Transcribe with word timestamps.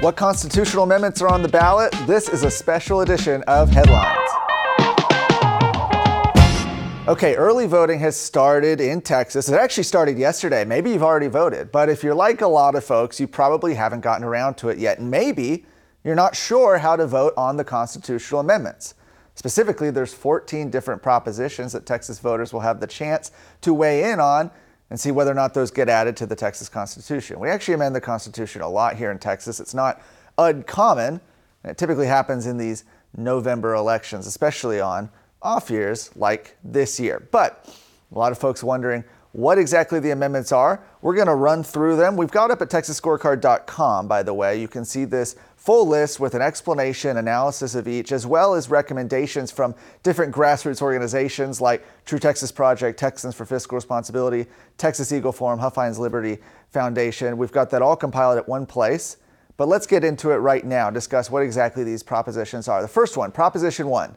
What 0.00 0.14
constitutional 0.14 0.84
amendments 0.84 1.22
are 1.22 1.28
on 1.28 1.40
the 1.40 1.48
ballot? 1.48 1.90
This 2.06 2.28
is 2.28 2.42
a 2.42 2.50
special 2.50 3.00
edition 3.00 3.42
of 3.44 3.70
Headlines. 3.70 4.28
Okay, 7.08 7.34
early 7.34 7.66
voting 7.66 7.98
has 8.00 8.14
started 8.14 8.82
in 8.82 9.00
Texas. 9.00 9.48
It 9.48 9.54
actually 9.54 9.84
started 9.84 10.18
yesterday. 10.18 10.66
Maybe 10.66 10.90
you've 10.90 11.02
already 11.02 11.28
voted, 11.28 11.72
but 11.72 11.88
if 11.88 12.04
you're 12.04 12.14
like 12.14 12.42
a 12.42 12.46
lot 12.46 12.74
of 12.74 12.84
folks, 12.84 13.18
you 13.18 13.26
probably 13.26 13.72
haven't 13.72 14.02
gotten 14.02 14.22
around 14.22 14.56
to 14.58 14.68
it 14.68 14.76
yet. 14.76 14.98
And 14.98 15.10
maybe 15.10 15.64
you're 16.04 16.14
not 16.14 16.36
sure 16.36 16.76
how 16.76 16.96
to 16.96 17.06
vote 17.06 17.32
on 17.34 17.56
the 17.56 17.64
constitutional 17.64 18.40
amendments. 18.40 18.94
Specifically, 19.34 19.90
there's 19.90 20.12
14 20.12 20.68
different 20.68 21.02
propositions 21.02 21.72
that 21.72 21.86
Texas 21.86 22.18
voters 22.18 22.52
will 22.52 22.60
have 22.60 22.80
the 22.80 22.86
chance 22.86 23.30
to 23.62 23.72
weigh 23.72 24.10
in 24.10 24.20
on 24.20 24.50
and 24.90 24.98
see 24.98 25.10
whether 25.10 25.30
or 25.30 25.34
not 25.34 25.54
those 25.54 25.70
get 25.70 25.88
added 25.88 26.16
to 26.18 26.26
the 26.26 26.36
Texas 26.36 26.68
Constitution. 26.68 27.40
We 27.40 27.48
actually 27.48 27.74
amend 27.74 27.94
the 27.94 28.00
Constitution 28.00 28.62
a 28.62 28.68
lot 28.68 28.96
here 28.96 29.10
in 29.10 29.18
Texas. 29.18 29.60
It's 29.60 29.74
not 29.74 30.00
uncommon. 30.38 31.20
It 31.64 31.76
typically 31.76 32.06
happens 32.06 32.46
in 32.46 32.56
these 32.56 32.84
November 33.16 33.74
elections, 33.74 34.26
especially 34.26 34.80
on 34.80 35.10
off 35.42 35.70
years 35.70 36.10
like 36.16 36.56
this 36.62 37.00
year. 37.00 37.26
But 37.30 37.68
a 38.12 38.18
lot 38.18 38.32
of 38.32 38.38
folks 38.38 38.62
wondering 38.62 39.04
what 39.32 39.58
exactly 39.58 40.00
the 40.00 40.12
amendments 40.12 40.50
are. 40.50 40.82
We're 41.02 41.14
going 41.14 41.26
to 41.26 41.34
run 41.34 41.62
through 41.62 41.96
them. 41.96 42.16
We've 42.16 42.30
got 42.30 42.50
up 42.50 42.62
at 42.62 42.70
texasscorecard.com, 42.70 44.08
by 44.08 44.22
the 44.22 44.32
way. 44.32 44.60
You 44.60 44.68
can 44.68 44.84
see 44.84 45.04
this 45.04 45.36
full 45.66 45.84
list 45.84 46.20
with 46.20 46.36
an 46.36 46.42
explanation, 46.42 47.16
analysis 47.16 47.74
of 47.74 47.88
each, 47.88 48.12
as 48.12 48.24
well 48.24 48.54
as 48.54 48.70
recommendations 48.70 49.50
from 49.50 49.74
different 50.04 50.32
grassroots 50.32 50.80
organizations 50.80 51.60
like 51.60 51.84
True 52.04 52.20
Texas 52.20 52.52
Project, 52.52 52.96
Texans 52.96 53.34
for 53.34 53.44
Fiscal 53.44 53.74
Responsibility, 53.74 54.46
Texas 54.78 55.10
Eagle 55.10 55.32
Forum, 55.32 55.58
Huffines 55.58 55.98
Liberty 55.98 56.38
Foundation. 56.70 57.36
We've 57.36 57.50
got 57.50 57.70
that 57.70 57.82
all 57.82 57.96
compiled 57.96 58.38
at 58.38 58.48
one 58.48 58.64
place. 58.64 59.16
But 59.56 59.66
let's 59.66 59.88
get 59.88 60.04
into 60.04 60.30
it 60.30 60.36
right 60.36 60.64
now, 60.64 60.88
discuss 60.88 61.32
what 61.32 61.42
exactly 61.42 61.82
these 61.82 62.04
propositions 62.04 62.68
are. 62.68 62.80
The 62.80 62.86
first 62.86 63.16
one, 63.16 63.32
Proposition 63.32 63.88
1 63.88 64.16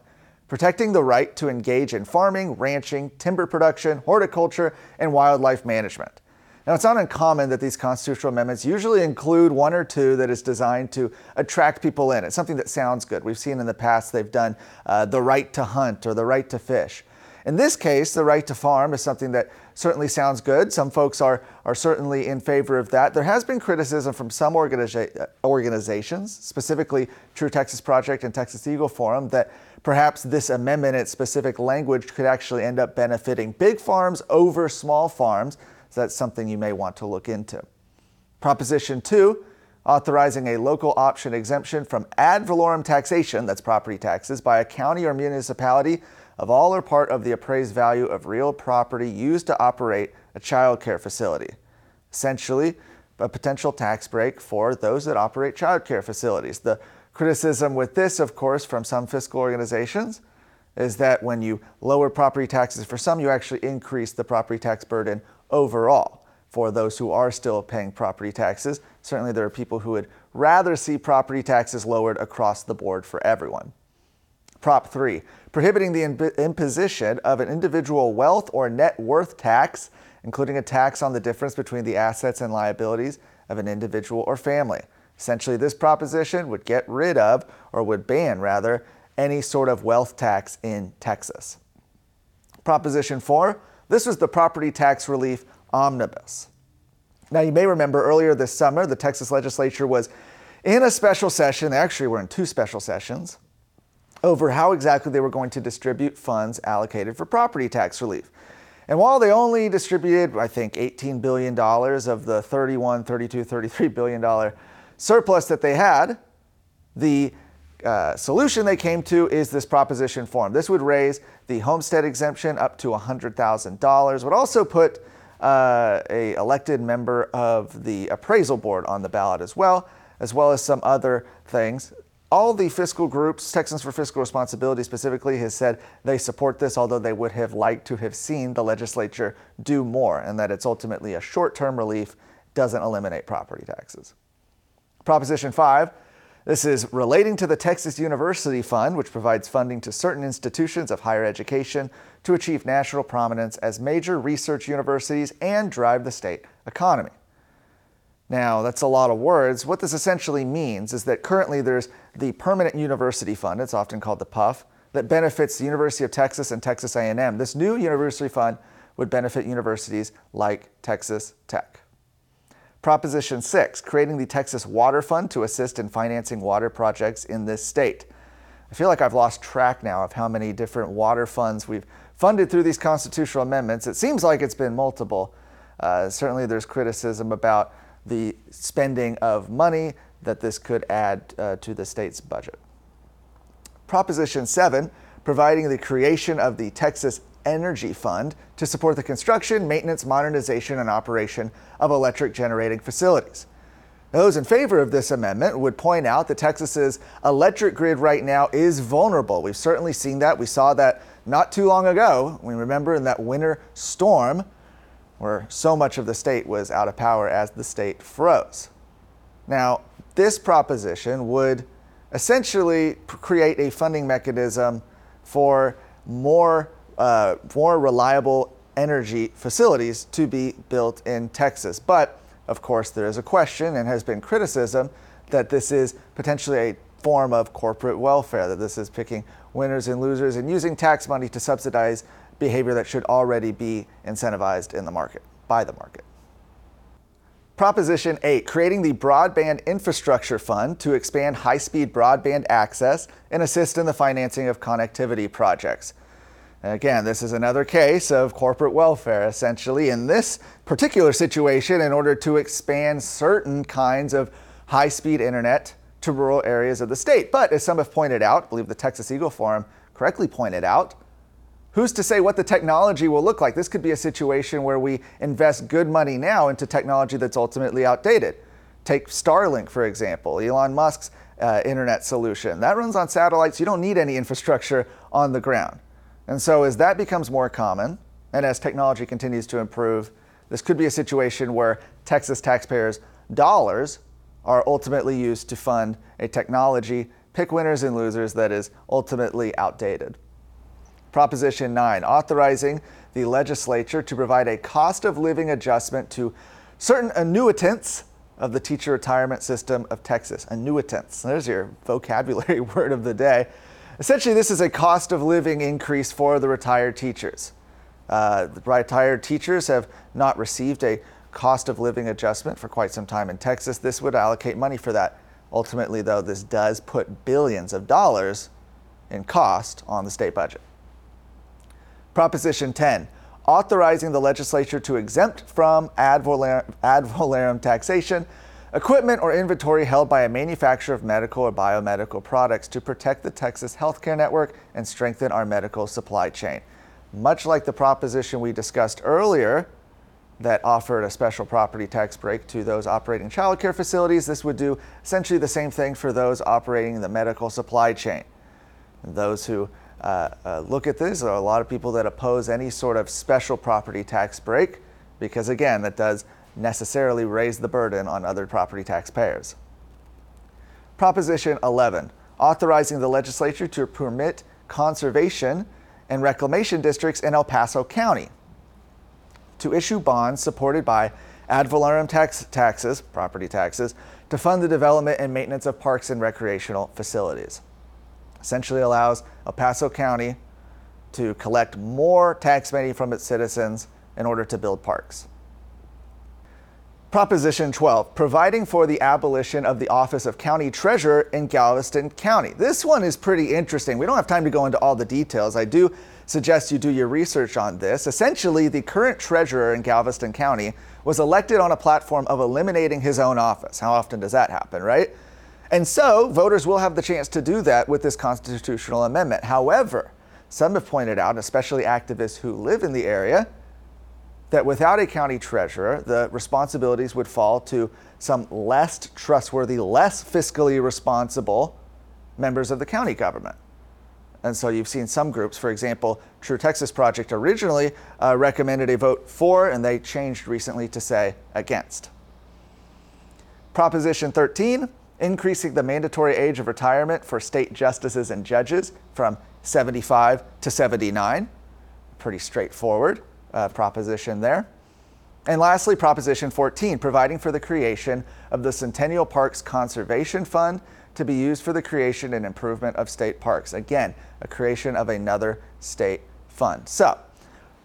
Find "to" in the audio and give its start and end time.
1.36-1.48, 10.92-11.12, 15.54-15.64, 16.52-16.60, 18.46-18.54, 36.98-37.06, 49.48-49.60, 105.52-105.62, 119.04-119.28, 122.80-122.90, 137.88-137.96, 147.38-147.48, 149.82-149.92, 152.24-152.34, 175.32-175.44, 191.58-191.74, 198.58-198.66, 230.06-230.28, 241.30-241.40, 250.80-250.94, 262.16-262.36, 266.02-266.12, 271.94-272.04, 289.48-289.58, 295.50-295.56, 304.04-304.16, 306.12-306.32, 334.80-334.96, 342.68-342.82, 352.48-352.64, 373.68-373.86, 379.60-379.74, 384.30-384.38, 391.12-391.34, 394.46-394.58, 404.44-404.52, 417.30-417.42, 427.62-427.90, 440.90-441.02, 450.62-450.72, 461.16-461.26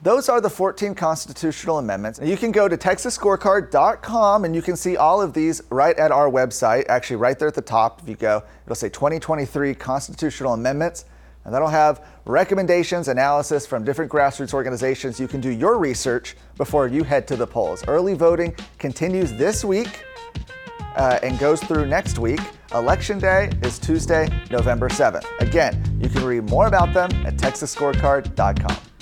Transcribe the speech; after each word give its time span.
those 0.02 0.28
are 0.28 0.40
the 0.40 0.50
14 0.50 0.94
constitutional 0.94 1.78
amendments. 1.78 2.20
You 2.22 2.36
can 2.36 2.52
go 2.52 2.68
to 2.68 2.76
texasscorecard.com 2.76 4.44
and 4.44 4.54
you 4.54 4.60
can 4.60 4.76
see 4.76 4.98
all 4.98 5.22
of 5.22 5.32
these 5.32 5.62
right 5.70 5.98
at 5.98 6.12
our 6.12 6.30
website. 6.30 6.84
Actually, 6.90 7.16
right 7.16 7.38
there 7.38 7.48
at 7.48 7.54
the 7.54 7.62
top, 7.62 8.02
if 8.02 8.08
you 8.10 8.14
go, 8.14 8.42
it'll 8.66 8.74
say 8.74 8.90
2023 8.90 9.74
constitutional 9.74 10.52
amendments. 10.52 11.06
And 11.44 11.52
that'll 11.52 11.68
have 11.68 12.04
recommendations, 12.24 13.08
analysis 13.08 13.66
from 13.66 13.84
different 13.84 14.10
grassroots 14.10 14.54
organizations. 14.54 15.20
You 15.20 15.28
can 15.28 15.40
do 15.40 15.50
your 15.50 15.78
research 15.78 16.36
before 16.56 16.88
you 16.88 17.04
head 17.04 17.28
to 17.28 17.36
the 17.36 17.46
polls. 17.46 17.84
Early 17.86 18.14
voting 18.14 18.54
continues 18.78 19.32
this 19.32 19.64
week 19.64 20.04
uh, 20.96 21.18
and 21.22 21.38
goes 21.38 21.62
through 21.62 21.86
next 21.86 22.18
week. 22.18 22.40
Election 22.74 23.18
day 23.18 23.52
is 23.62 23.78
Tuesday, 23.78 24.28
November 24.50 24.88
7th. 24.88 25.24
Again, 25.40 25.98
you 26.02 26.08
can 26.08 26.24
read 26.24 26.44
more 26.44 26.66
about 26.66 26.92
them 26.92 27.10
at 27.26 27.36
texasscorecard.com. 27.36 28.93